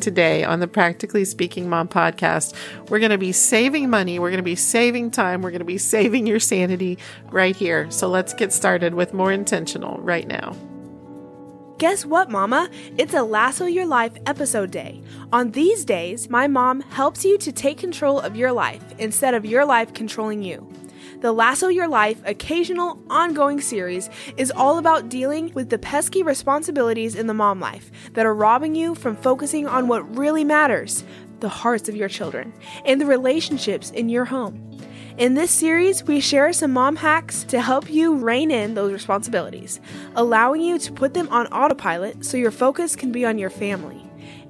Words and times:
Today 0.00 0.44
on 0.44 0.60
the 0.60 0.68
Practically 0.68 1.24
Speaking 1.24 1.68
Mom 1.68 1.88
podcast, 1.88 2.54
we're 2.88 2.98
going 2.98 3.10
to 3.10 3.18
be 3.18 3.32
saving 3.32 3.90
money, 3.90 4.18
we're 4.18 4.30
going 4.30 4.38
to 4.38 4.42
be 4.42 4.54
saving 4.54 5.10
time, 5.10 5.42
we're 5.42 5.50
going 5.50 5.58
to 5.60 5.64
be 5.64 5.78
saving 5.78 6.26
your 6.26 6.40
sanity 6.40 6.98
right 7.30 7.56
here. 7.56 7.90
So 7.90 8.08
let's 8.08 8.34
get 8.34 8.52
started 8.52 8.94
with 8.94 9.12
more 9.12 9.32
intentional 9.32 9.98
right 9.98 10.26
now. 10.26 10.56
Guess 11.78 12.04
what, 12.04 12.28
Mama? 12.28 12.68
It's 12.96 13.14
a 13.14 13.22
Lasso 13.22 13.66
Your 13.66 13.86
Life 13.86 14.12
episode 14.26 14.72
day. 14.72 15.00
On 15.32 15.52
these 15.52 15.84
days, 15.84 16.28
my 16.28 16.48
mom 16.48 16.80
helps 16.80 17.24
you 17.24 17.38
to 17.38 17.52
take 17.52 17.78
control 17.78 18.18
of 18.18 18.34
your 18.34 18.50
life 18.50 18.82
instead 18.98 19.34
of 19.34 19.46
your 19.46 19.64
life 19.64 19.94
controlling 19.94 20.42
you. 20.42 20.68
The 21.20 21.32
Lasso 21.32 21.66
Your 21.66 21.88
Life 21.88 22.22
occasional 22.24 23.02
ongoing 23.10 23.60
series 23.60 24.08
is 24.36 24.52
all 24.52 24.78
about 24.78 25.08
dealing 25.08 25.52
with 25.52 25.68
the 25.68 25.78
pesky 25.78 26.22
responsibilities 26.22 27.16
in 27.16 27.26
the 27.26 27.34
mom 27.34 27.58
life 27.58 27.90
that 28.12 28.24
are 28.24 28.34
robbing 28.34 28.76
you 28.76 28.94
from 28.94 29.16
focusing 29.16 29.66
on 29.66 29.88
what 29.88 30.16
really 30.16 30.44
matters 30.44 31.02
the 31.40 31.48
hearts 31.48 31.88
of 31.88 31.96
your 31.96 32.08
children 32.08 32.52
and 32.84 33.00
the 33.00 33.06
relationships 33.06 33.90
in 33.90 34.08
your 34.08 34.26
home. 34.26 34.78
In 35.16 35.34
this 35.34 35.50
series, 35.50 36.04
we 36.04 36.20
share 36.20 36.52
some 36.52 36.72
mom 36.72 36.94
hacks 36.94 37.42
to 37.44 37.60
help 37.60 37.90
you 37.90 38.14
rein 38.14 38.52
in 38.52 38.74
those 38.74 38.92
responsibilities, 38.92 39.80
allowing 40.14 40.60
you 40.60 40.78
to 40.78 40.92
put 40.92 41.14
them 41.14 41.28
on 41.30 41.48
autopilot 41.48 42.24
so 42.24 42.36
your 42.36 42.52
focus 42.52 42.94
can 42.94 43.10
be 43.10 43.26
on 43.26 43.38
your 43.38 43.50
family. 43.50 44.07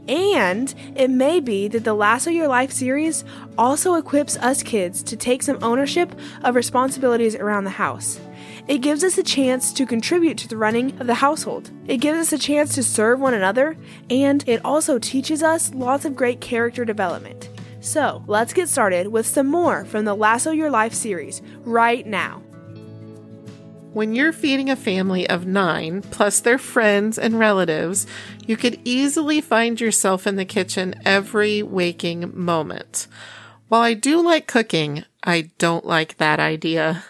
And 0.08 0.74
it 0.96 1.10
may 1.10 1.38
be 1.38 1.68
that 1.68 1.84
the 1.84 1.94
Lasso 1.94 2.30
Your 2.30 2.48
Life 2.48 2.72
series 2.72 3.24
also 3.58 3.94
equips 3.94 4.38
us 4.38 4.62
kids 4.62 5.02
to 5.02 5.16
take 5.16 5.42
some 5.42 5.62
ownership 5.62 6.18
of 6.42 6.54
responsibilities 6.54 7.36
around 7.36 7.64
the 7.64 7.70
house. 7.70 8.18
It 8.66 8.78
gives 8.78 9.04
us 9.04 9.18
a 9.18 9.22
chance 9.22 9.72
to 9.74 9.86
contribute 9.86 10.38
to 10.38 10.48
the 10.48 10.56
running 10.56 10.98
of 11.00 11.06
the 11.06 11.14
household. 11.14 11.70
It 11.86 11.98
gives 11.98 12.18
us 12.18 12.32
a 12.32 12.38
chance 12.38 12.74
to 12.74 12.82
serve 12.82 13.20
one 13.20 13.34
another, 13.34 13.76
and 14.08 14.46
it 14.48 14.64
also 14.64 14.98
teaches 14.98 15.42
us 15.42 15.72
lots 15.74 16.04
of 16.04 16.16
great 16.16 16.40
character 16.40 16.84
development. 16.84 17.50
So, 17.80 18.24
let's 18.26 18.52
get 18.52 18.68
started 18.68 19.08
with 19.08 19.26
some 19.26 19.46
more 19.46 19.84
from 19.84 20.04
the 20.04 20.14
Lasso 20.14 20.50
Your 20.50 20.70
Life 20.70 20.94
series 20.94 21.42
right 21.64 22.06
now. 22.06 22.42
When 23.92 24.14
you're 24.14 24.34
feeding 24.34 24.68
a 24.68 24.76
family 24.76 25.28
of 25.28 25.46
nine, 25.46 26.02
plus 26.02 26.40
their 26.40 26.58
friends 26.58 27.18
and 27.18 27.38
relatives, 27.38 28.06
you 28.46 28.56
could 28.56 28.78
easily 28.84 29.40
find 29.40 29.80
yourself 29.80 30.26
in 30.26 30.36
the 30.36 30.44
kitchen 30.44 30.94
every 31.06 31.62
waking 31.62 32.30
moment. 32.38 33.08
While 33.68 33.80
I 33.80 33.94
do 33.94 34.22
like 34.22 34.46
cooking, 34.46 35.04
I 35.24 35.50
don't 35.58 35.86
like 35.86 36.18
that 36.18 36.38
idea. 36.38 37.04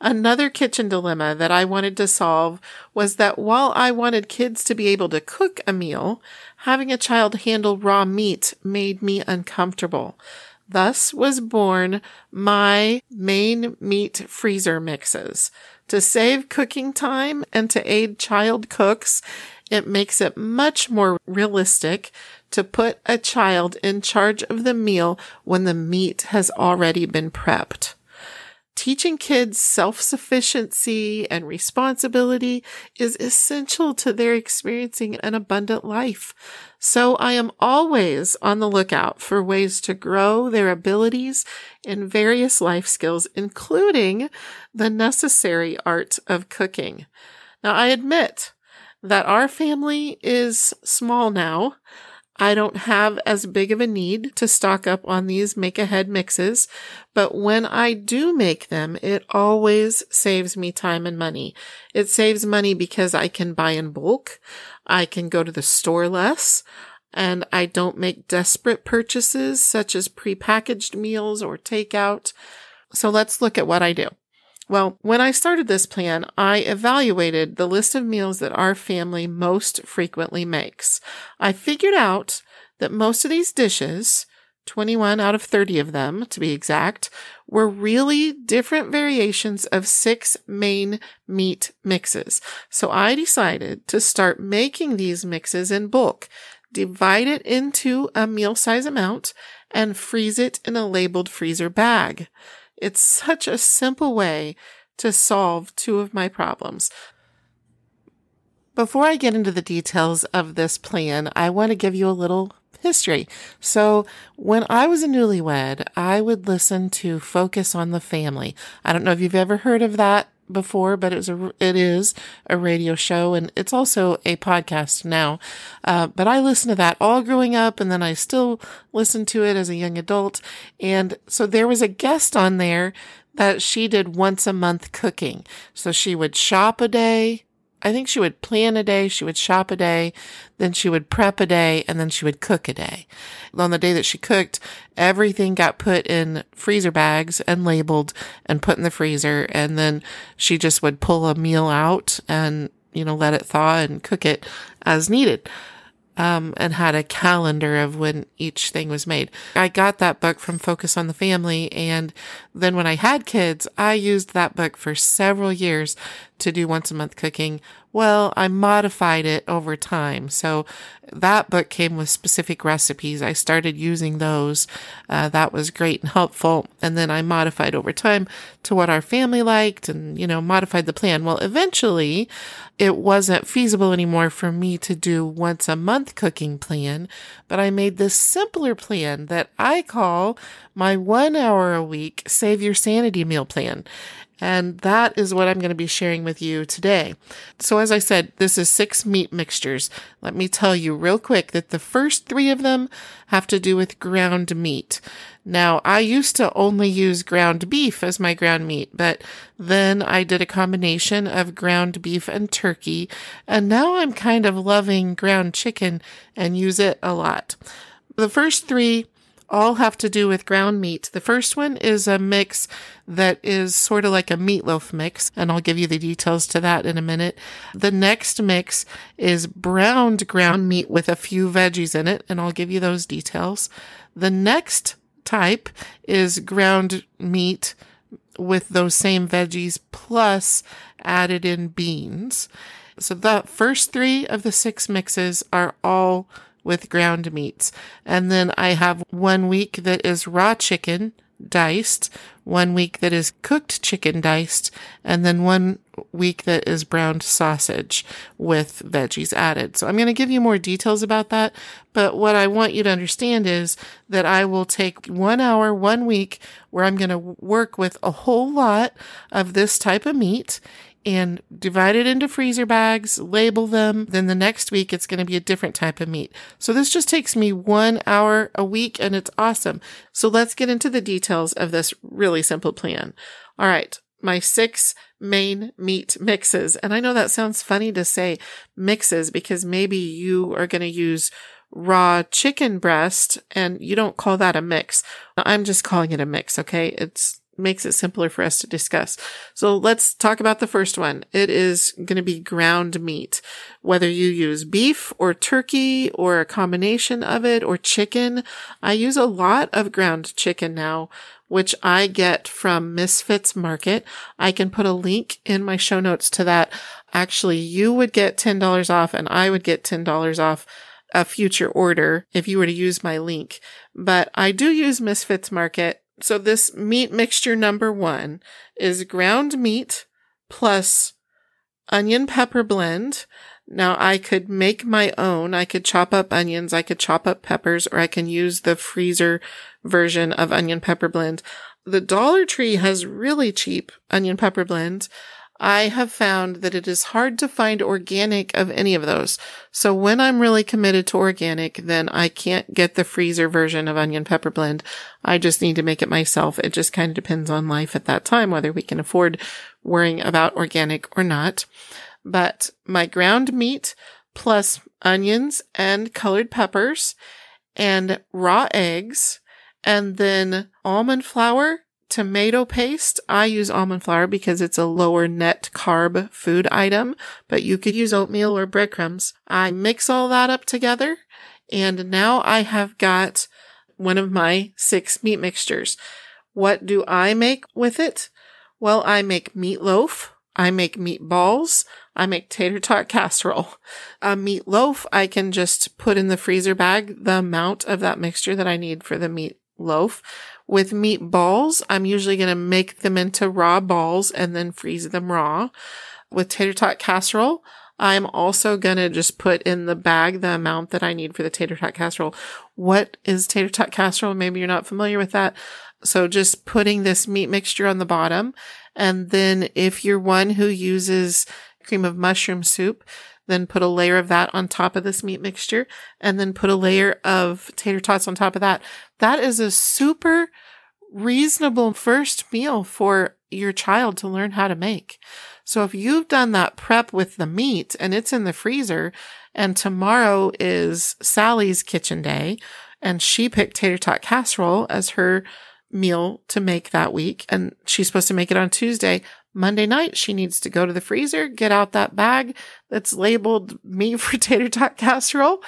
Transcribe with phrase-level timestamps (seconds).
[0.00, 2.60] Another kitchen dilemma that I wanted to solve
[2.94, 6.22] was that while I wanted kids to be able to cook a meal,
[6.58, 10.16] having a child handle raw meat made me uncomfortable.
[10.72, 15.50] Thus was born my main meat freezer mixes.
[15.88, 19.20] To save cooking time and to aid child cooks,
[19.68, 22.12] it makes it much more realistic
[22.52, 27.32] to put a child in charge of the meal when the meat has already been
[27.32, 27.94] prepped.
[28.76, 32.64] Teaching kids self-sufficiency and responsibility
[32.98, 36.32] is essential to their experiencing an abundant life.
[36.78, 41.44] So I am always on the lookout for ways to grow their abilities
[41.86, 44.30] in various life skills, including
[44.72, 47.04] the necessary art of cooking.
[47.62, 48.52] Now I admit
[49.02, 51.74] that our family is small now.
[52.42, 56.08] I don't have as big of a need to stock up on these make ahead
[56.08, 56.68] mixes,
[57.12, 61.54] but when I do make them, it always saves me time and money.
[61.92, 64.40] It saves money because I can buy in bulk.
[64.86, 66.64] I can go to the store less
[67.12, 72.32] and I don't make desperate purchases such as prepackaged meals or takeout.
[72.94, 74.08] So let's look at what I do.
[74.70, 79.26] Well, when I started this plan, I evaluated the list of meals that our family
[79.26, 81.00] most frequently makes.
[81.40, 82.40] I figured out
[82.78, 84.26] that most of these dishes,
[84.66, 87.10] 21 out of 30 of them to be exact,
[87.48, 92.40] were really different variations of six main meat mixes.
[92.68, 96.28] So I decided to start making these mixes in bulk,
[96.72, 99.34] divide it into a meal size amount,
[99.72, 102.28] and freeze it in a labeled freezer bag.
[102.80, 104.56] It's such a simple way
[104.96, 106.90] to solve two of my problems.
[108.74, 112.12] Before I get into the details of this plan, I want to give you a
[112.12, 113.28] little history.
[113.60, 118.56] So when I was a newlywed, I would listen to Focus on the Family.
[118.84, 122.14] I don't know if you've ever heard of that before, but it's a, it is
[122.48, 125.38] a radio show and it's also a podcast now.
[125.84, 128.60] Uh, but I listened to that all growing up and then I still
[128.92, 130.40] listen to it as a young adult.
[130.78, 132.92] And so there was a guest on there
[133.34, 135.46] that she did once a month cooking.
[135.74, 137.44] So she would shop a day,
[137.82, 140.12] I think she would plan a day, she would shop a day,
[140.58, 143.06] then she would prep a day, and then she would cook a day.
[143.56, 144.60] On the day that she cooked,
[144.96, 148.12] everything got put in freezer bags and labeled
[148.46, 149.46] and put in the freezer.
[149.50, 150.02] And then
[150.36, 154.26] she just would pull a meal out and, you know, let it thaw and cook
[154.26, 154.46] it
[154.82, 155.48] as needed
[156.20, 159.30] um, and had a calendar of when each thing was made.
[159.56, 161.72] I got that book from Focus on the Family.
[161.72, 162.12] And
[162.54, 165.96] then when I had kids, I used that book for several years
[166.40, 167.60] to do once a month cooking.
[167.92, 170.28] Well, I modified it over time.
[170.28, 170.64] So
[171.12, 173.20] that book came with specific recipes.
[173.20, 174.68] I started using those.
[175.08, 176.66] Uh, that was great and helpful.
[176.80, 178.28] And then I modified over time
[178.62, 181.24] to what our family liked and, you know, modified the plan.
[181.24, 182.28] Well, eventually
[182.78, 187.08] it wasn't feasible anymore for me to do once a month cooking plan,
[187.46, 190.38] but I made this simpler plan that I call
[190.74, 193.84] my one hour a week save your sanity meal plan.
[194.40, 197.14] And that is what I'm going to be sharing with you today.
[197.58, 199.90] So, as I said, this is six meat mixtures.
[200.22, 202.88] Let me tell you real quick that the first three of them
[203.26, 205.00] have to do with ground meat.
[205.44, 209.22] Now, I used to only use ground beef as my ground meat, but
[209.58, 213.08] then I did a combination of ground beef and turkey,
[213.46, 216.02] and now I'm kind of loving ground chicken
[216.36, 217.56] and use it a lot.
[218.16, 219.06] The first three
[219.50, 221.10] all have to do with ground meat.
[221.12, 222.68] The first one is a mix
[223.06, 226.60] that is sort of like a meatloaf mix, and I'll give you the details to
[226.60, 227.38] that in a minute.
[227.74, 228.86] The next mix
[229.18, 233.06] is browned ground meat with a few veggies in it, and I'll give you those
[233.06, 233.68] details.
[234.14, 235.68] The next type
[236.04, 237.74] is ground meat
[238.38, 240.62] with those same veggies plus
[241.02, 242.48] added in beans.
[242.98, 246.28] So the first three of the six mixes are all
[246.64, 247.72] with ground meats.
[248.04, 251.12] And then I have one week that is raw chicken
[251.48, 252.10] diced,
[252.44, 254.70] one week that is cooked chicken diced,
[255.04, 255.78] and then one
[256.12, 258.04] week that is browned sausage
[258.38, 259.76] with veggies added.
[259.76, 261.54] So I'm going to give you more details about that.
[261.92, 263.76] But what I want you to understand is
[264.08, 266.40] that I will take one hour, one week
[266.70, 268.92] where I'm going to work with a whole lot
[269.32, 270.60] of this type of meat
[271.06, 274.06] and divide it into freezer bags, label them.
[274.06, 276.34] Then the next week, it's going to be a different type of meat.
[276.58, 279.80] So this just takes me one hour a week and it's awesome.
[280.12, 283.14] So let's get into the details of this really simple plan.
[283.58, 283.98] All right.
[284.22, 286.76] My six main meat mixes.
[286.76, 288.38] And I know that sounds funny to say
[288.76, 291.30] mixes because maybe you are going to use
[291.72, 295.02] raw chicken breast and you don't call that a mix.
[295.38, 296.58] I'm just calling it a mix.
[296.58, 296.88] Okay.
[296.88, 299.16] It's makes it simpler for us to discuss.
[299.54, 301.24] So let's talk about the first one.
[301.32, 303.40] It is going to be ground meat.
[303.82, 308.44] Whether you use beef or turkey or a combination of it or chicken.
[308.82, 311.08] I use a lot of ground chicken now,
[311.48, 314.04] which I get from Misfits Market.
[314.38, 316.72] I can put a link in my show notes to that.
[317.12, 320.66] Actually, you would get $10 off and I would get $10 off
[321.12, 323.60] a future order if you were to use my link.
[323.94, 328.40] But I do use Misfits Market so this meat mixture number one
[328.76, 330.06] is ground meat
[330.48, 331.14] plus
[331.88, 333.26] onion pepper blend.
[333.66, 335.54] Now I could make my own.
[335.54, 336.72] I could chop up onions.
[336.72, 339.40] I could chop up peppers or I can use the freezer
[339.84, 341.42] version of onion pepper blend.
[341.86, 345.08] The Dollar Tree has really cheap onion pepper blend.
[345.62, 349.38] I have found that it is hard to find organic of any of those.
[349.70, 353.98] So when I'm really committed to organic, then I can't get the freezer version of
[353.98, 354.82] onion pepper blend.
[355.22, 356.58] I just need to make it myself.
[356.60, 359.38] It just kind of depends on life at that time, whether we can afford
[359.84, 361.66] worrying about organic or not.
[362.24, 363.94] But my ground meat
[364.34, 367.14] plus onions and colored peppers
[367.76, 369.40] and raw eggs
[369.84, 371.80] and then almond flour
[372.10, 373.20] tomato paste.
[373.28, 377.14] I use almond flour because it's a lower net carb food item,
[377.48, 379.32] but you could use oatmeal or breadcrumbs.
[379.48, 381.16] I mix all that up together
[381.72, 383.46] and now I have got
[383.96, 385.96] one of my six meat mixtures.
[386.52, 388.28] What do I make with it?
[388.80, 390.30] Well, I make meatloaf.
[390.56, 391.84] I make meatballs.
[392.16, 393.74] I make tater tot casserole.
[394.22, 398.56] A meatloaf, I can just put in the freezer bag the amount of that mixture
[398.56, 400.22] that I need for the meat loaf.
[400.70, 405.32] With meatballs, I'm usually going to make them into raw balls and then freeze them
[405.32, 405.70] raw.
[406.30, 407.64] With tater tot casserole,
[407.98, 411.42] I'm also going to just put in the bag the amount that I need for
[411.42, 412.36] the tater tot casserole.
[412.76, 414.34] What is tater tot casserole?
[414.34, 415.56] Maybe you're not familiar with that.
[416.04, 418.54] So just putting this meat mixture on the bottom.
[418.94, 421.46] And then if you're one who uses
[421.82, 423.02] cream of mushroom soup,
[423.50, 425.86] then put a layer of that on top of this meat mixture,
[426.20, 428.82] and then put a layer of tater tots on top of that.
[429.18, 430.50] That is a super
[431.12, 435.18] reasonable first meal for your child to learn how to make.
[435.64, 439.12] So if you've done that prep with the meat and it's in the freezer
[439.54, 442.58] and tomorrow is Sally's kitchen day
[443.02, 445.44] and she picked tater tot casserole as her
[445.90, 450.16] meal to make that week and she's supposed to make it on Tuesday, Monday night,
[450.16, 452.56] she needs to go to the freezer, get out that bag
[452.88, 455.62] that's labeled me for tater tot casserole,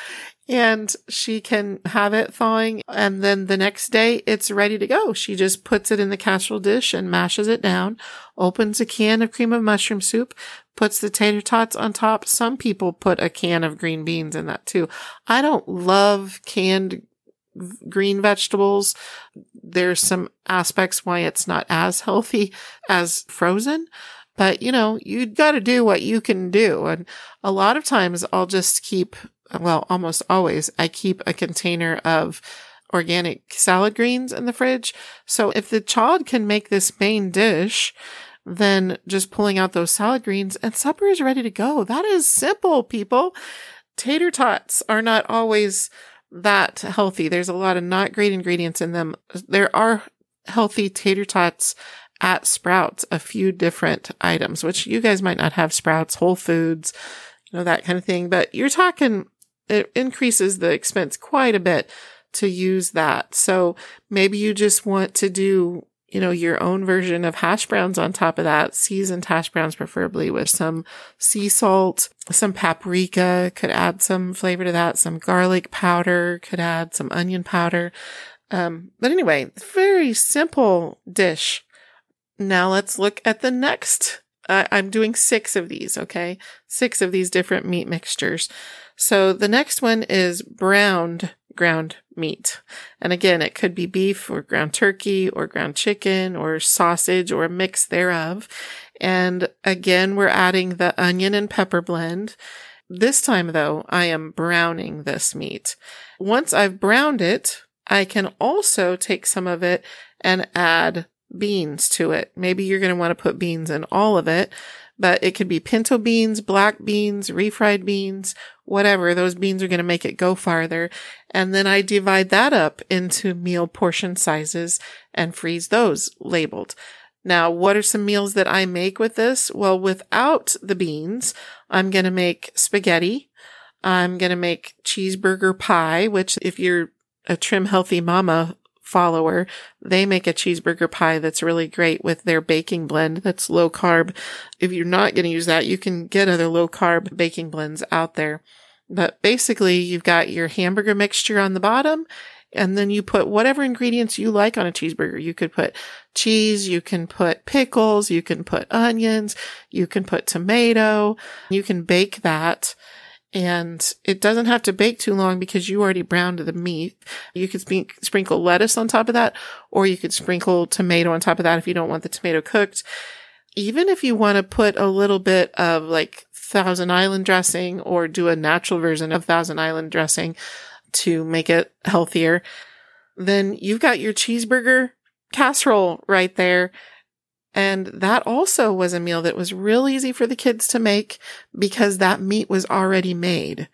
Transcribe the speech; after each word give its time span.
and 0.48 0.94
she 1.08 1.40
can 1.40 1.80
have 1.86 2.14
it 2.14 2.34
thawing. 2.34 2.82
And 2.88 3.22
then 3.22 3.46
the 3.46 3.56
next 3.56 3.88
day, 3.90 4.22
it's 4.26 4.50
ready 4.50 4.78
to 4.78 4.86
go. 4.86 5.12
She 5.12 5.34
just 5.34 5.64
puts 5.64 5.90
it 5.90 6.00
in 6.00 6.10
the 6.10 6.16
casserole 6.16 6.60
dish 6.60 6.94
and 6.94 7.10
mashes 7.10 7.48
it 7.48 7.62
down, 7.62 7.96
opens 8.36 8.80
a 8.80 8.86
can 8.86 9.22
of 9.22 9.32
cream 9.32 9.52
of 9.52 9.62
mushroom 9.62 10.00
soup, 10.00 10.34
puts 10.76 11.00
the 11.00 11.10
tater 11.10 11.40
tots 11.40 11.76
on 11.76 11.92
top. 11.92 12.26
Some 12.26 12.56
people 12.56 12.92
put 12.92 13.20
a 13.20 13.30
can 13.30 13.64
of 13.64 13.78
green 13.78 14.04
beans 14.04 14.36
in 14.36 14.46
that 14.46 14.66
too. 14.66 14.88
I 15.26 15.42
don't 15.42 15.68
love 15.68 16.40
canned 16.44 17.02
green 17.88 18.22
vegetables. 18.22 18.94
There's 19.72 20.00
some 20.00 20.28
aspects 20.48 21.04
why 21.04 21.20
it's 21.20 21.46
not 21.46 21.66
as 21.68 22.02
healthy 22.02 22.52
as 22.88 23.24
frozen. 23.28 23.86
But 24.36 24.62
you 24.62 24.72
know, 24.72 24.98
you 25.02 25.26
got 25.26 25.52
to 25.52 25.60
do 25.60 25.84
what 25.84 26.02
you 26.02 26.20
can 26.20 26.50
do. 26.50 26.86
And 26.86 27.06
a 27.42 27.52
lot 27.52 27.76
of 27.76 27.84
times 27.84 28.24
I'll 28.32 28.46
just 28.46 28.82
keep, 28.82 29.16
well, 29.58 29.86
almost 29.90 30.22
always 30.30 30.70
I 30.78 30.88
keep 30.88 31.22
a 31.26 31.34
container 31.34 32.00
of 32.04 32.40
organic 32.94 33.52
salad 33.52 33.94
greens 33.94 34.32
in 34.32 34.46
the 34.46 34.52
fridge. 34.52 34.94
So 35.26 35.50
if 35.50 35.70
the 35.70 35.80
child 35.80 36.26
can 36.26 36.46
make 36.46 36.68
this 36.68 36.98
main 37.00 37.30
dish 37.30 37.94
then 38.44 38.98
just 39.06 39.30
pulling 39.30 39.58
out 39.58 39.72
those 39.72 39.90
salad 39.90 40.24
greens 40.24 40.56
and 40.56 40.74
supper 40.74 41.06
is 41.06 41.20
ready 41.20 41.42
to 41.42 41.50
go. 41.50 41.84
That 41.84 42.04
is 42.04 42.28
simple, 42.28 42.82
people. 42.82 43.34
Tater 43.96 44.30
tots 44.30 44.82
are 44.88 45.02
not 45.02 45.24
always 45.28 45.90
that 46.32 46.80
healthy. 46.80 47.28
There's 47.28 47.48
a 47.48 47.54
lot 47.54 47.76
of 47.76 47.84
not 47.84 48.12
great 48.12 48.32
ingredients 48.32 48.80
in 48.80 48.92
them. 48.92 49.14
There 49.46 49.74
are 49.76 50.02
healthy 50.46 50.88
tater 50.88 51.24
tots 51.24 51.74
at 52.20 52.46
Sprouts, 52.46 53.04
a 53.10 53.18
few 53.18 53.52
different 53.52 54.10
items, 54.20 54.64
which 54.64 54.86
you 54.86 55.00
guys 55.00 55.22
might 55.22 55.38
not 55.38 55.52
have 55.54 55.72
Sprouts, 55.72 56.16
Whole 56.16 56.36
Foods, 56.36 56.92
you 57.50 57.58
know, 57.58 57.64
that 57.64 57.84
kind 57.84 57.98
of 57.98 58.04
thing, 58.04 58.28
but 58.28 58.54
you're 58.54 58.68
talking, 58.68 59.26
it 59.68 59.90
increases 59.94 60.58
the 60.58 60.70
expense 60.70 61.16
quite 61.16 61.54
a 61.54 61.60
bit 61.60 61.90
to 62.34 62.48
use 62.48 62.92
that. 62.92 63.34
So 63.34 63.76
maybe 64.08 64.38
you 64.38 64.54
just 64.54 64.86
want 64.86 65.14
to 65.16 65.28
do, 65.28 65.86
you 66.12 66.20
know, 66.20 66.30
your 66.30 66.62
own 66.62 66.84
version 66.84 67.24
of 67.24 67.36
hash 67.36 67.66
browns 67.66 67.98
on 67.98 68.12
top 68.12 68.38
of 68.38 68.44
that, 68.44 68.74
seasoned 68.74 69.24
hash 69.24 69.50
browns, 69.50 69.74
preferably 69.74 70.30
with 70.30 70.48
some 70.48 70.84
sea 71.18 71.48
salt, 71.48 72.08
some 72.30 72.52
paprika 72.52 73.50
could 73.54 73.70
add 73.70 74.02
some 74.02 74.34
flavor 74.34 74.64
to 74.64 74.72
that, 74.72 74.98
some 74.98 75.18
garlic 75.18 75.70
powder 75.70 76.38
could 76.42 76.60
add 76.60 76.94
some 76.94 77.08
onion 77.10 77.42
powder. 77.42 77.92
Um, 78.50 78.90
but 79.00 79.10
anyway, 79.10 79.50
very 79.56 80.12
simple 80.12 81.00
dish 81.10 81.64
now 82.48 82.70
let's 82.70 82.98
look 82.98 83.20
at 83.24 83.40
the 83.40 83.50
next. 83.50 84.22
Uh, 84.48 84.66
I'm 84.72 84.90
doing 84.90 85.14
six 85.14 85.56
of 85.56 85.68
these, 85.68 85.96
okay? 85.96 86.38
Six 86.66 87.00
of 87.00 87.12
these 87.12 87.30
different 87.30 87.66
meat 87.66 87.86
mixtures. 87.86 88.48
So 88.96 89.32
the 89.32 89.48
next 89.48 89.82
one 89.82 90.02
is 90.04 90.42
browned 90.42 91.34
ground 91.56 91.96
meat. 92.16 92.60
And 93.00 93.12
again, 93.12 93.42
it 93.42 93.54
could 93.54 93.74
be 93.74 93.86
beef 93.86 94.30
or 94.30 94.42
ground 94.42 94.72
turkey 94.72 95.28
or 95.30 95.46
ground 95.46 95.76
chicken 95.76 96.36
or 96.36 96.60
sausage 96.60 97.32
or 97.32 97.44
a 97.44 97.48
mix 97.48 97.86
thereof. 97.86 98.48
And 99.00 99.48
again, 99.64 100.16
we're 100.16 100.28
adding 100.28 100.70
the 100.70 100.94
onion 101.02 101.34
and 101.34 101.48
pepper 101.48 101.80
blend. 101.80 102.36
This 102.88 103.22
time 103.22 103.48
though, 103.48 103.84
I 103.88 104.06
am 104.06 104.30
browning 104.30 105.04
this 105.04 105.34
meat. 105.34 105.76
Once 106.18 106.52
I've 106.52 106.78
browned 106.78 107.20
it, 107.20 107.62
I 107.86 108.04
can 108.04 108.32
also 108.40 108.96
take 108.96 109.26
some 109.26 109.46
of 109.46 109.62
it 109.62 109.84
and 110.20 110.48
add 110.54 111.06
beans 111.36 111.88
to 111.90 112.12
it. 112.12 112.32
Maybe 112.36 112.64
you're 112.64 112.78
going 112.78 112.94
to 112.94 112.98
want 112.98 113.10
to 113.16 113.22
put 113.22 113.38
beans 113.38 113.70
in 113.70 113.84
all 113.90 114.18
of 114.18 114.28
it, 114.28 114.52
but 115.02 115.18
it 115.20 115.32
could 115.32 115.48
be 115.48 115.58
pinto 115.58 115.98
beans, 115.98 116.40
black 116.40 116.76
beans, 116.84 117.28
refried 117.28 117.84
beans, 117.84 118.36
whatever. 118.64 119.14
Those 119.14 119.34
beans 119.34 119.60
are 119.60 119.66
going 119.66 119.78
to 119.78 119.84
make 119.84 120.04
it 120.04 120.16
go 120.16 120.36
farther. 120.36 120.90
And 121.32 121.52
then 121.52 121.66
I 121.66 121.82
divide 121.82 122.30
that 122.30 122.52
up 122.52 122.82
into 122.88 123.34
meal 123.34 123.66
portion 123.66 124.14
sizes 124.14 124.78
and 125.12 125.34
freeze 125.34 125.68
those 125.68 126.08
labeled. 126.20 126.76
Now, 127.24 127.50
what 127.50 127.76
are 127.76 127.82
some 127.82 128.04
meals 128.04 128.34
that 128.34 128.46
I 128.46 128.64
make 128.64 129.00
with 129.00 129.16
this? 129.16 129.50
Well, 129.52 129.78
without 129.78 130.54
the 130.62 130.76
beans, 130.76 131.34
I'm 131.68 131.90
going 131.90 132.04
to 132.04 132.12
make 132.12 132.52
spaghetti. 132.54 133.28
I'm 133.82 134.18
going 134.18 134.30
to 134.30 134.36
make 134.36 134.76
cheeseburger 134.84 135.58
pie, 135.58 136.06
which 136.06 136.38
if 136.42 136.60
you're 136.60 136.92
a 137.26 137.36
trim 137.36 137.64
healthy 137.64 138.00
mama 138.00 138.56
follower, 138.92 139.46
they 139.80 140.04
make 140.04 140.26
a 140.26 140.34
cheeseburger 140.34 140.90
pie 140.90 141.18
that's 141.18 141.42
really 141.42 141.66
great 141.66 142.04
with 142.04 142.22
their 142.24 142.42
baking 142.42 142.86
blend 142.86 143.18
that's 143.18 143.50
low 143.50 143.70
carb. 143.70 144.14
If 144.60 144.70
you're 144.70 144.84
not 144.84 145.14
going 145.14 145.24
to 145.24 145.30
use 145.30 145.46
that, 145.46 145.66
you 145.66 145.78
can 145.78 146.06
get 146.06 146.28
other 146.28 146.46
low 146.46 146.68
carb 146.68 147.16
baking 147.16 147.50
blends 147.50 147.82
out 147.90 148.14
there. 148.14 148.42
But 148.90 149.20
basically, 149.22 149.78
you've 149.78 150.04
got 150.04 150.28
your 150.28 150.48
hamburger 150.48 150.94
mixture 150.94 151.40
on 151.40 151.54
the 151.54 151.60
bottom, 151.60 152.06
and 152.52 152.76
then 152.76 152.90
you 152.90 153.02
put 153.02 153.26
whatever 153.26 153.62
ingredients 153.62 154.18
you 154.18 154.30
like 154.30 154.58
on 154.58 154.66
a 154.66 154.72
cheeseburger. 154.72 155.20
You 155.20 155.32
could 155.32 155.52
put 155.52 155.74
cheese, 156.14 156.68
you 156.68 156.82
can 156.82 157.06
put 157.06 157.46
pickles, 157.46 158.10
you 158.10 158.20
can 158.20 158.44
put 158.44 158.66
onions, 158.70 159.34
you 159.70 159.86
can 159.86 160.04
put 160.04 160.26
tomato, 160.26 161.16
you 161.48 161.62
can 161.62 161.84
bake 161.84 162.20
that 162.20 162.74
and 163.32 163.94
it 164.04 164.20
doesn't 164.20 164.46
have 164.46 164.62
to 164.62 164.72
bake 164.72 164.98
too 164.98 165.14
long 165.14 165.38
because 165.38 165.68
you 165.68 165.80
already 165.80 166.02
browned 166.02 166.40
the 166.40 166.52
meat. 166.52 167.02
You 167.34 167.48
could 167.48 167.62
sp- 167.64 167.96
sprinkle 168.02 168.42
lettuce 168.42 168.76
on 168.76 168.88
top 168.88 169.08
of 169.08 169.14
that, 169.14 169.34
or 169.70 169.86
you 169.86 169.96
could 169.96 170.12
sprinkle 170.12 170.66
tomato 170.66 171.12
on 171.12 171.20
top 171.20 171.38
of 171.38 171.44
that 171.44 171.58
if 171.58 171.66
you 171.66 171.74
don't 171.74 171.88
want 171.88 172.02
the 172.02 172.08
tomato 172.08 172.42
cooked. 172.42 172.82
Even 173.56 173.88
if 173.88 174.04
you 174.04 174.14
want 174.14 174.36
to 174.36 174.42
put 174.42 174.76
a 174.76 174.86
little 174.86 175.18
bit 175.18 175.52
of 175.54 175.84
like 175.84 176.26
Thousand 176.34 176.90
Island 176.90 177.24
dressing 177.24 177.80
or 177.80 178.08
do 178.08 178.28
a 178.28 178.36
natural 178.36 178.80
version 178.80 179.12
of 179.12 179.24
Thousand 179.24 179.58
Island 179.58 179.90
dressing 179.90 180.36
to 180.92 181.24
make 181.24 181.48
it 181.48 181.72
healthier, 181.86 182.42
then 183.16 183.56
you've 183.60 183.80
got 183.80 184.00
your 184.00 184.12
cheeseburger 184.12 184.90
casserole 185.32 186.04
right 186.06 186.34
there 186.36 186.70
and 187.54 187.88
that 187.88 188.26
also 188.26 188.72
was 188.72 188.92
a 188.92 189.00
meal 189.00 189.20
that 189.22 189.36
was 189.36 189.52
real 189.52 189.88
easy 189.88 190.12
for 190.12 190.26
the 190.26 190.36
kids 190.36 190.66
to 190.68 190.78
make 190.78 191.18
because 191.56 191.98
that 191.98 192.20
meat 192.20 192.48
was 192.48 192.64
already 192.66 193.12
made. 193.12 193.68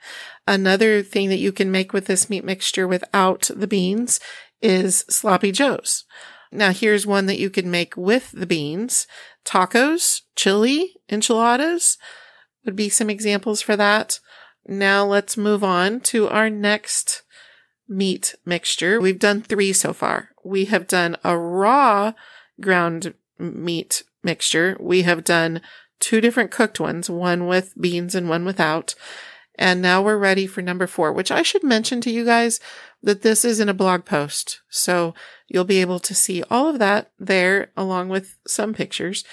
Another 0.47 1.03
thing 1.03 1.29
that 1.29 1.39
you 1.39 1.53
can 1.53 1.71
make 1.71 1.93
with 1.93 2.07
this 2.07 2.29
meat 2.29 2.45
mixture 2.45 2.89
without 2.89 3.51
the 3.55 3.67
beans 3.69 4.19
is 4.61 5.05
sloppy 5.09 5.53
joes. 5.53 6.05
Now 6.51 6.73
here's 6.73 7.07
one 7.07 7.27
that 7.27 7.39
you 7.39 7.51
can 7.51 7.71
make 7.71 7.97
with 7.97 8.33
the 8.33 8.47
beans. 8.47 9.07
Tacos, 9.45 10.23
chili, 10.35 10.95
enchiladas 11.09 11.99
would 12.65 12.75
be 12.75 12.89
some 12.89 13.11
examples 13.11 13.63
for 13.63 13.77
that. 13.77 14.19
Now 14.67 15.05
let's 15.05 15.37
move 15.37 15.63
on 15.63 16.01
to 16.01 16.29
our 16.29 16.51
next 16.51 17.23
meat 17.89 18.35
mixture. 18.45 19.01
We've 19.01 19.19
done 19.19 19.41
three 19.43 19.73
so 19.73 19.93
far. 19.93 20.31
We 20.45 20.67
have 20.67 20.89
done 20.89 21.17
a 21.23 21.39
raw 21.39 22.13
ground 22.61 23.15
meat 23.39 24.03
mixture. 24.23 24.77
We 24.81 25.03
have 25.03 25.25
done 25.25 25.61
two 26.01 26.21
different 26.21 26.51
cooked 26.51 26.81
ones, 26.81 27.11
one 27.11 27.47
with 27.47 27.75
beans 27.81 28.15
and 28.15 28.29
one 28.29 28.45
without. 28.45 28.95
And 29.57 29.83
now 29.83 30.03
we're 30.03 30.19
ready 30.19 30.47
for 30.47 30.63
number 30.63 30.87
four, 30.87 31.13
which 31.13 31.33
I 31.33 31.43
should 31.43 31.65
mention 31.65 32.01
to 32.03 32.11
you 32.11 32.25
guys 32.25 32.61
that 33.03 33.23
this 33.23 33.45
is 33.45 33.59
in 33.59 33.69
a 33.69 33.75
blog 33.75 34.05
post. 34.05 34.61
So 34.69 35.15
you'll 35.49 35.65
be 35.65 35.81
able 35.81 35.99
to 36.01 36.15
see 36.15 36.45
all 36.51 36.69
of 36.69 36.79
that 36.79 37.11
there 37.19 37.73
along 37.77 38.09
with 38.09 38.37
some 38.47 38.73
pictures. 38.73 39.25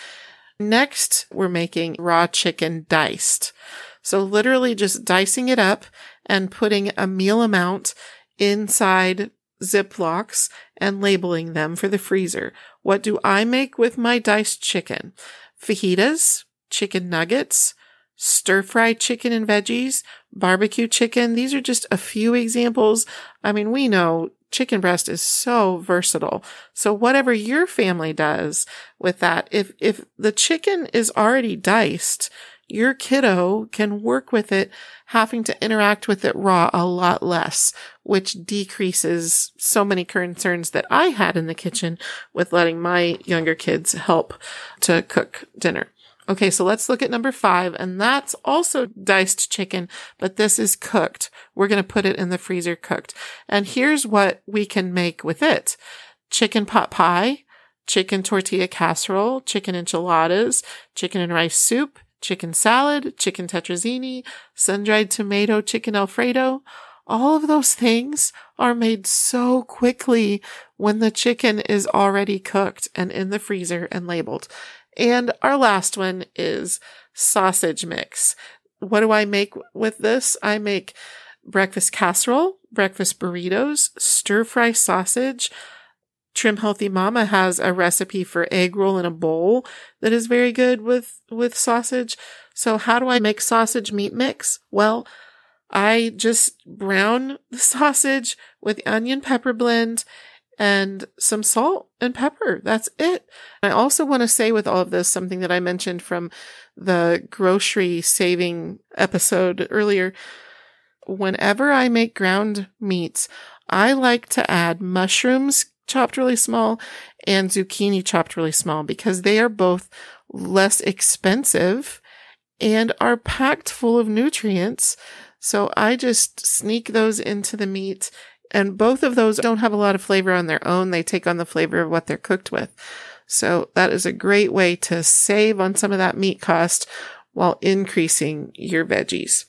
Next, 0.59 1.27
we're 1.31 1.49
making 1.49 1.95
raw 1.99 2.27
chicken 2.27 2.85
diced. 2.89 3.53
So 4.01 4.23
literally 4.23 4.73
just 4.73 5.05
dicing 5.05 5.49
it 5.49 5.59
up 5.59 5.85
and 6.25 6.51
putting 6.51 6.91
a 6.97 7.07
meal 7.07 7.41
amount 7.41 7.93
inside 8.37 9.31
Ziplocs 9.63 10.49
and 10.77 11.01
labeling 11.01 11.53
them 11.53 11.75
for 11.75 11.87
the 11.87 11.97
freezer. 11.97 12.53
What 12.81 13.01
do 13.01 13.19
I 13.23 13.45
make 13.45 13.77
with 13.77 13.97
my 13.97 14.19
diced 14.19 14.61
chicken? 14.61 15.13
Fajitas, 15.61 16.43
chicken 16.69 17.09
nuggets, 17.09 17.73
stir 18.15 18.61
fried 18.61 18.99
chicken 18.99 19.31
and 19.31 19.47
veggies, 19.47 20.03
barbecue 20.31 20.87
chicken. 20.87 21.35
These 21.35 21.53
are 21.53 21.61
just 21.61 21.85
a 21.91 21.97
few 21.97 22.33
examples. 22.33 23.05
I 23.43 23.51
mean, 23.51 23.71
we 23.71 23.87
know 23.87 24.31
chicken 24.51 24.79
breast 24.79 25.09
is 25.09 25.21
so 25.21 25.77
versatile. 25.77 26.43
So 26.73 26.93
whatever 26.93 27.33
your 27.33 27.67
family 27.67 28.13
does 28.13 28.65
with 28.99 29.19
that, 29.19 29.49
if, 29.51 29.73
if 29.79 30.05
the 30.17 30.31
chicken 30.31 30.87
is 30.93 31.11
already 31.17 31.55
diced, 31.55 32.29
your 32.67 32.93
kiddo 32.93 33.65
can 33.71 34.01
work 34.01 34.31
with 34.31 34.51
it, 34.51 34.71
having 35.07 35.43
to 35.43 35.63
interact 35.63 36.07
with 36.07 36.25
it 36.25 36.35
raw 36.35 36.69
a 36.73 36.85
lot 36.85 37.21
less, 37.21 37.73
which 38.03 38.45
decreases 38.45 39.51
so 39.57 39.85
many 39.85 40.03
concerns 40.03 40.71
that 40.71 40.85
I 40.89 41.07
had 41.07 41.37
in 41.37 41.47
the 41.47 41.53
kitchen 41.53 41.99
with 42.33 42.53
letting 42.53 42.81
my 42.81 43.19
younger 43.25 43.55
kids 43.55 43.93
help 43.93 44.33
to 44.81 45.03
cook 45.03 45.45
dinner. 45.57 45.89
Okay, 46.27 46.49
so 46.49 46.65
let's 46.65 46.89
look 46.89 47.03
at 47.03 47.11
number 47.11 47.31
five, 47.31 47.75
and 47.77 48.01
that's 48.01 48.33
also 48.43 48.87
diced 48.87 49.51
chicken, 49.51 49.87
but 50.17 50.37
this 50.37 50.57
is 50.57 50.75
cooked. 50.75 51.29
We're 51.53 51.67
going 51.67 51.83
to 51.83 51.87
put 51.87 52.05
it 52.05 52.15
in 52.15 52.29
the 52.29 52.39
freezer 52.39 52.75
cooked. 52.75 53.13
And 53.47 53.67
here's 53.67 54.07
what 54.07 54.41
we 54.47 54.65
can 54.65 54.91
make 54.91 55.23
with 55.23 55.43
it. 55.43 55.77
Chicken 56.31 56.65
pot 56.65 56.89
pie, 56.89 57.43
chicken 57.85 58.23
tortilla 58.23 58.67
casserole, 58.67 59.41
chicken 59.41 59.75
enchiladas, 59.75 60.63
chicken 60.95 61.21
and 61.21 61.31
rice 61.31 61.57
soup, 61.57 61.99
chicken 62.25 62.53
salad, 62.53 63.15
chicken 63.17 63.45
tetrazzini, 63.45 64.25
sun-dried 64.55 65.11
tomato, 65.11 65.61
chicken 65.61 65.95
alfredo. 65.95 66.63
All 67.05 67.35
of 67.35 67.47
those 67.47 67.75
things 67.75 68.33
are 68.57 68.73
made 68.73 69.05
so 69.05 69.61
quickly 69.61 70.41
when 70.77 70.97
the 70.97 71.11
chicken 71.11 71.59
is 71.59 71.85
already 71.85 72.39
cooked 72.39 72.87
and 72.95 73.11
in 73.11 73.29
the 73.29 73.37
freezer 73.37 73.87
and 73.91 74.07
labeled. 74.07 74.47
And 74.97 75.31
our 75.43 75.55
last 75.55 75.97
one 75.97 76.25
is 76.35 76.79
sausage 77.13 77.85
mix. 77.85 78.35
What 78.79 79.01
do 79.01 79.11
I 79.11 79.25
make 79.25 79.53
with 79.75 79.99
this? 79.99 80.35
I 80.41 80.57
make 80.57 80.95
breakfast 81.45 81.91
casserole, 81.91 82.57
breakfast 82.71 83.19
burritos, 83.19 83.91
stir 83.99 84.43
fry 84.43 84.71
sausage, 84.71 85.51
Trim 86.35 86.57
Healthy 86.57 86.89
Mama 86.89 87.25
has 87.25 87.59
a 87.59 87.73
recipe 87.73 88.23
for 88.23 88.47
egg 88.51 88.75
roll 88.75 88.99
in 88.99 89.05
a 89.05 89.11
bowl 89.11 89.65
that 90.01 90.13
is 90.13 90.27
very 90.27 90.51
good 90.51 90.81
with, 90.81 91.21
with 91.31 91.57
sausage. 91.57 92.17
So 92.53 92.77
how 92.77 92.99
do 92.99 93.07
I 93.07 93.19
make 93.19 93.41
sausage 93.41 93.91
meat 93.91 94.13
mix? 94.13 94.59
Well, 94.69 95.07
I 95.71 96.13
just 96.15 96.63
brown 96.65 97.39
the 97.49 97.57
sausage 97.57 98.37
with 98.61 98.81
onion 98.85 99.21
pepper 99.21 99.53
blend 99.53 100.03
and 100.57 101.05
some 101.19 101.43
salt 101.43 101.89
and 101.99 102.13
pepper. 102.13 102.61
That's 102.63 102.89
it. 102.97 103.29
I 103.63 103.69
also 103.69 104.05
want 104.05 104.21
to 104.21 104.27
say 104.27 104.51
with 104.51 104.67
all 104.67 104.79
of 104.79 104.91
this, 104.91 105.07
something 105.07 105.39
that 105.39 105.51
I 105.51 105.59
mentioned 105.59 106.01
from 106.01 106.31
the 106.77 107.25
grocery 107.29 108.01
saving 108.01 108.79
episode 108.97 109.67
earlier. 109.69 110.13
Whenever 111.07 111.71
I 111.71 111.89
make 111.89 112.15
ground 112.15 112.67
meats, 112.79 113.27
I 113.69 113.93
like 113.93 114.27
to 114.29 114.49
add 114.49 114.81
mushrooms 114.81 115.65
chopped 115.87 116.17
really 116.17 116.35
small 116.35 116.79
and 117.27 117.49
zucchini 117.49 118.03
chopped 118.03 118.35
really 118.35 118.51
small 118.51 118.83
because 118.83 119.21
they 119.21 119.39
are 119.39 119.49
both 119.49 119.89
less 120.29 120.81
expensive 120.81 122.01
and 122.59 122.91
are 122.99 123.17
packed 123.17 123.69
full 123.69 123.99
of 123.99 124.07
nutrients. 124.07 124.97
So 125.39 125.71
I 125.75 125.95
just 125.95 126.45
sneak 126.45 126.89
those 126.89 127.19
into 127.19 127.57
the 127.57 127.67
meat 127.67 128.11
and 128.51 128.77
both 128.77 129.03
of 129.03 129.15
those 129.15 129.37
don't 129.37 129.57
have 129.57 129.73
a 129.73 129.77
lot 129.77 129.95
of 129.95 130.01
flavor 130.01 130.31
on 130.31 130.47
their 130.47 130.65
own. 130.67 130.91
They 130.91 131.03
take 131.03 131.27
on 131.27 131.37
the 131.37 131.45
flavor 131.45 131.81
of 131.81 131.89
what 131.89 132.07
they're 132.07 132.17
cooked 132.17 132.51
with. 132.51 132.73
So 133.27 133.69
that 133.75 133.91
is 133.91 134.05
a 134.05 134.13
great 134.13 134.53
way 134.53 134.75
to 134.77 135.03
save 135.03 135.59
on 135.59 135.75
some 135.75 135.91
of 135.91 135.97
that 135.97 136.17
meat 136.17 136.41
cost 136.41 136.87
while 137.33 137.57
increasing 137.61 138.51
your 138.55 138.85
veggies. 138.85 139.45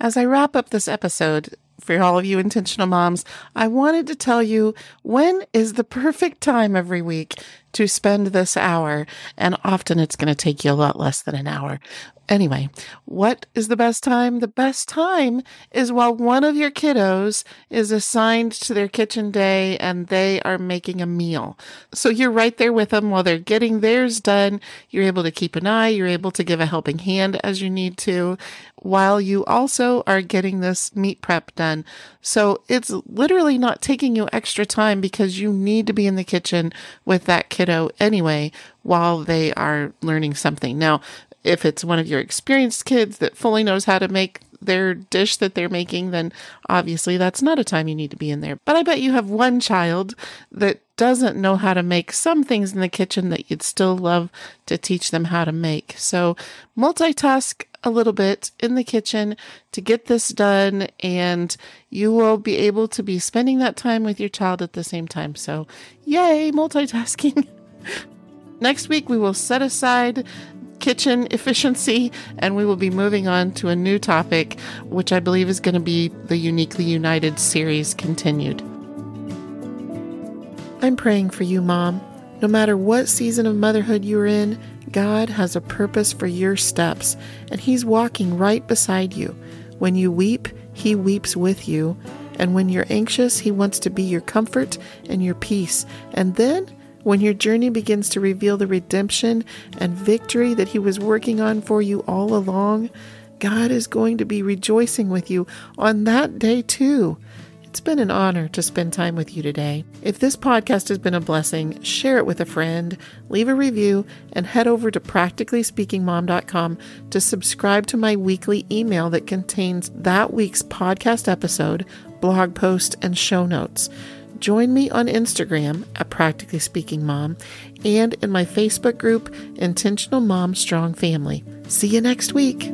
As 0.00 0.16
I 0.16 0.24
wrap 0.24 0.56
up 0.56 0.70
this 0.70 0.88
episode, 0.88 1.54
for 1.84 2.00
all 2.02 2.18
of 2.18 2.24
you 2.24 2.38
intentional 2.38 2.86
moms, 2.86 3.26
I 3.54 3.68
wanted 3.68 4.06
to 4.06 4.14
tell 4.14 4.42
you 4.42 4.74
when 5.02 5.44
is 5.52 5.74
the 5.74 5.84
perfect 5.84 6.40
time 6.40 6.74
every 6.74 7.02
week 7.02 7.34
to 7.74 7.86
spend 7.86 8.28
this 8.28 8.56
hour. 8.56 9.06
And 9.36 9.56
often 9.64 9.98
it's 9.98 10.16
going 10.16 10.28
to 10.28 10.34
take 10.34 10.64
you 10.64 10.70
a 10.70 10.72
lot 10.72 10.98
less 10.98 11.22
than 11.22 11.34
an 11.34 11.46
hour. 11.46 11.80
Anyway, 12.26 12.70
what 13.04 13.44
is 13.54 13.68
the 13.68 13.76
best 13.76 14.02
time? 14.02 14.40
The 14.40 14.48
best 14.48 14.88
time 14.88 15.42
is 15.72 15.92
while 15.92 16.14
one 16.14 16.42
of 16.42 16.56
your 16.56 16.70
kiddos 16.70 17.44
is 17.68 17.92
assigned 17.92 18.52
to 18.52 18.72
their 18.72 18.88
kitchen 18.88 19.30
day 19.30 19.76
and 19.76 20.06
they 20.06 20.40
are 20.40 20.56
making 20.56 21.02
a 21.02 21.06
meal. 21.06 21.58
So 21.92 22.08
you're 22.08 22.30
right 22.30 22.56
there 22.56 22.72
with 22.72 22.90
them 22.90 23.10
while 23.10 23.22
they're 23.22 23.38
getting 23.38 23.80
theirs 23.80 24.20
done. 24.20 24.62
You're 24.88 25.04
able 25.04 25.22
to 25.22 25.30
keep 25.30 25.54
an 25.54 25.66
eye. 25.66 25.88
You're 25.88 26.06
able 26.06 26.30
to 26.30 26.44
give 26.44 26.60
a 26.60 26.66
helping 26.66 26.98
hand 27.00 27.38
as 27.44 27.60
you 27.60 27.68
need 27.68 27.98
to 27.98 28.38
while 28.84 29.18
you 29.18 29.42
also 29.46 30.02
are 30.06 30.20
getting 30.20 30.60
this 30.60 30.94
meat 30.94 31.22
prep 31.22 31.54
done. 31.54 31.86
So 32.20 32.62
it's 32.68 32.90
literally 32.90 33.56
not 33.56 33.80
taking 33.80 34.14
you 34.14 34.28
extra 34.30 34.66
time 34.66 35.00
because 35.00 35.40
you 35.40 35.54
need 35.54 35.86
to 35.86 35.94
be 35.94 36.06
in 36.06 36.16
the 36.16 36.24
kitchen 36.24 36.70
with 37.06 37.24
that 37.24 37.48
kiddo 37.64 37.88
anyway 37.98 38.52
while 38.82 39.24
they 39.24 39.52
are 39.54 39.92
learning 40.02 40.34
something. 40.34 40.78
Now, 40.78 41.00
if 41.42 41.64
it's 41.64 41.84
one 41.84 41.98
of 41.98 42.06
your 42.06 42.20
experienced 42.20 42.84
kids 42.84 43.18
that 43.18 43.36
fully 43.36 43.64
knows 43.64 43.86
how 43.86 43.98
to 43.98 44.08
make 44.08 44.40
their 44.64 44.94
dish 44.94 45.36
that 45.36 45.54
they're 45.54 45.68
making, 45.68 46.10
then 46.10 46.32
obviously 46.68 47.16
that's 47.16 47.42
not 47.42 47.58
a 47.58 47.64
time 47.64 47.88
you 47.88 47.94
need 47.94 48.10
to 48.10 48.16
be 48.16 48.30
in 48.30 48.40
there. 48.40 48.56
But 48.64 48.76
I 48.76 48.82
bet 48.82 49.00
you 49.00 49.12
have 49.12 49.28
one 49.28 49.60
child 49.60 50.14
that 50.52 50.80
doesn't 50.96 51.40
know 51.40 51.56
how 51.56 51.74
to 51.74 51.82
make 51.82 52.12
some 52.12 52.44
things 52.44 52.72
in 52.72 52.80
the 52.80 52.88
kitchen 52.88 53.30
that 53.30 53.50
you'd 53.50 53.62
still 53.62 53.96
love 53.96 54.30
to 54.66 54.78
teach 54.78 55.10
them 55.10 55.24
how 55.24 55.44
to 55.44 55.52
make. 55.52 55.94
So 55.96 56.36
multitask 56.76 57.64
a 57.82 57.90
little 57.90 58.12
bit 58.12 58.50
in 58.60 58.76
the 58.76 58.84
kitchen 58.84 59.36
to 59.72 59.80
get 59.80 60.06
this 60.06 60.28
done 60.28 60.88
and 61.00 61.56
you 61.90 62.12
will 62.12 62.38
be 62.38 62.56
able 62.56 62.88
to 62.88 63.02
be 63.02 63.18
spending 63.18 63.58
that 63.58 63.76
time 63.76 64.04
with 64.04 64.18
your 64.18 64.28
child 64.28 64.62
at 64.62 64.72
the 64.72 64.84
same 64.84 65.06
time. 65.06 65.34
So 65.34 65.66
yay, 66.04 66.50
multitasking. 66.52 67.48
Next 68.60 68.88
week, 68.88 69.08
we 69.08 69.18
will 69.18 69.34
set 69.34 69.62
aside 69.62 70.26
kitchen 70.84 71.26
efficiency, 71.30 72.12
and 72.36 72.54
we 72.54 72.66
will 72.66 72.76
be 72.76 72.90
moving 72.90 73.26
on 73.26 73.50
to 73.50 73.68
a 73.68 73.74
new 73.74 73.98
topic, 73.98 74.60
which 74.84 75.12
I 75.12 75.18
believe 75.18 75.48
is 75.48 75.58
going 75.58 75.72
to 75.74 75.80
be 75.80 76.08
the 76.08 76.36
Uniquely 76.36 76.84
United 76.84 77.40
series 77.40 77.94
continued. 77.94 78.60
I'm 80.82 80.94
praying 80.94 81.30
for 81.30 81.44
you, 81.44 81.62
Mom. 81.62 82.02
No 82.42 82.48
matter 82.48 82.76
what 82.76 83.08
season 83.08 83.46
of 83.46 83.56
motherhood 83.56 84.04
you're 84.04 84.26
in, 84.26 84.60
God 84.90 85.30
has 85.30 85.56
a 85.56 85.62
purpose 85.62 86.12
for 86.12 86.26
your 86.26 86.54
steps, 86.54 87.16
and 87.50 87.58
He's 87.58 87.86
walking 87.86 88.36
right 88.36 88.66
beside 88.66 89.14
you. 89.14 89.34
When 89.78 89.94
you 89.94 90.12
weep, 90.12 90.48
He 90.74 90.94
weeps 90.94 91.34
with 91.34 91.66
you. 91.66 91.96
And 92.38 92.54
when 92.54 92.68
you're 92.68 92.84
anxious, 92.90 93.38
He 93.38 93.50
wants 93.50 93.78
to 93.78 93.88
be 93.88 94.02
your 94.02 94.20
comfort 94.20 94.76
and 95.08 95.24
your 95.24 95.36
peace. 95.36 95.86
And 96.12 96.36
then, 96.36 96.68
when 97.04 97.20
your 97.20 97.34
journey 97.34 97.70
begins 97.70 98.08
to 98.10 98.20
reveal 98.20 98.56
the 98.56 98.66
redemption 98.66 99.44
and 99.78 99.94
victory 99.94 100.54
that 100.54 100.68
He 100.68 100.78
was 100.78 100.98
working 100.98 101.40
on 101.40 101.62
for 101.62 101.80
you 101.80 102.00
all 102.00 102.34
along, 102.34 102.90
God 103.38 103.70
is 103.70 103.86
going 103.86 104.18
to 104.18 104.24
be 104.24 104.42
rejoicing 104.42 105.08
with 105.08 105.30
you 105.30 105.46
on 105.78 106.04
that 106.04 106.38
day 106.38 106.62
too. 106.62 107.18
It's 107.74 107.80
been 107.80 107.98
an 107.98 108.10
honor 108.10 108.46
to 108.48 108.62
spend 108.62 108.92
time 108.92 109.16
with 109.16 109.36
you 109.36 109.42
today. 109.42 109.84
If 110.00 110.20
this 110.20 110.36
podcast 110.36 110.88
has 110.90 110.98
been 110.98 111.12
a 111.12 111.20
blessing, 111.20 111.82
share 111.82 112.18
it 112.18 112.24
with 112.24 112.40
a 112.40 112.46
friend, 112.46 112.96
leave 113.28 113.48
a 113.48 113.54
review, 113.54 114.06
and 114.32 114.46
head 114.46 114.68
over 114.68 114.92
to 114.92 115.00
practicallyspeakingmom.com 115.00 116.78
to 117.10 117.20
subscribe 117.20 117.88
to 117.88 117.96
my 117.96 118.14
weekly 118.14 118.64
email 118.70 119.10
that 119.10 119.26
contains 119.26 119.90
that 119.92 120.32
week's 120.32 120.62
podcast 120.62 121.26
episode, 121.26 121.84
blog 122.20 122.54
post, 122.54 122.94
and 123.02 123.18
show 123.18 123.44
notes. 123.44 123.90
Join 124.44 124.74
me 124.74 124.90
on 124.90 125.06
Instagram 125.06 125.86
at 125.96 126.10
Practically 126.10 126.58
Speaking 126.58 127.06
Mom 127.06 127.38
and 127.82 128.12
in 128.22 128.28
my 128.28 128.44
Facebook 128.44 128.98
group, 128.98 129.34
Intentional 129.56 130.20
Mom 130.20 130.54
Strong 130.54 130.92
Family. 130.92 131.42
See 131.66 131.86
you 131.86 132.02
next 132.02 132.34
week. 132.34 132.70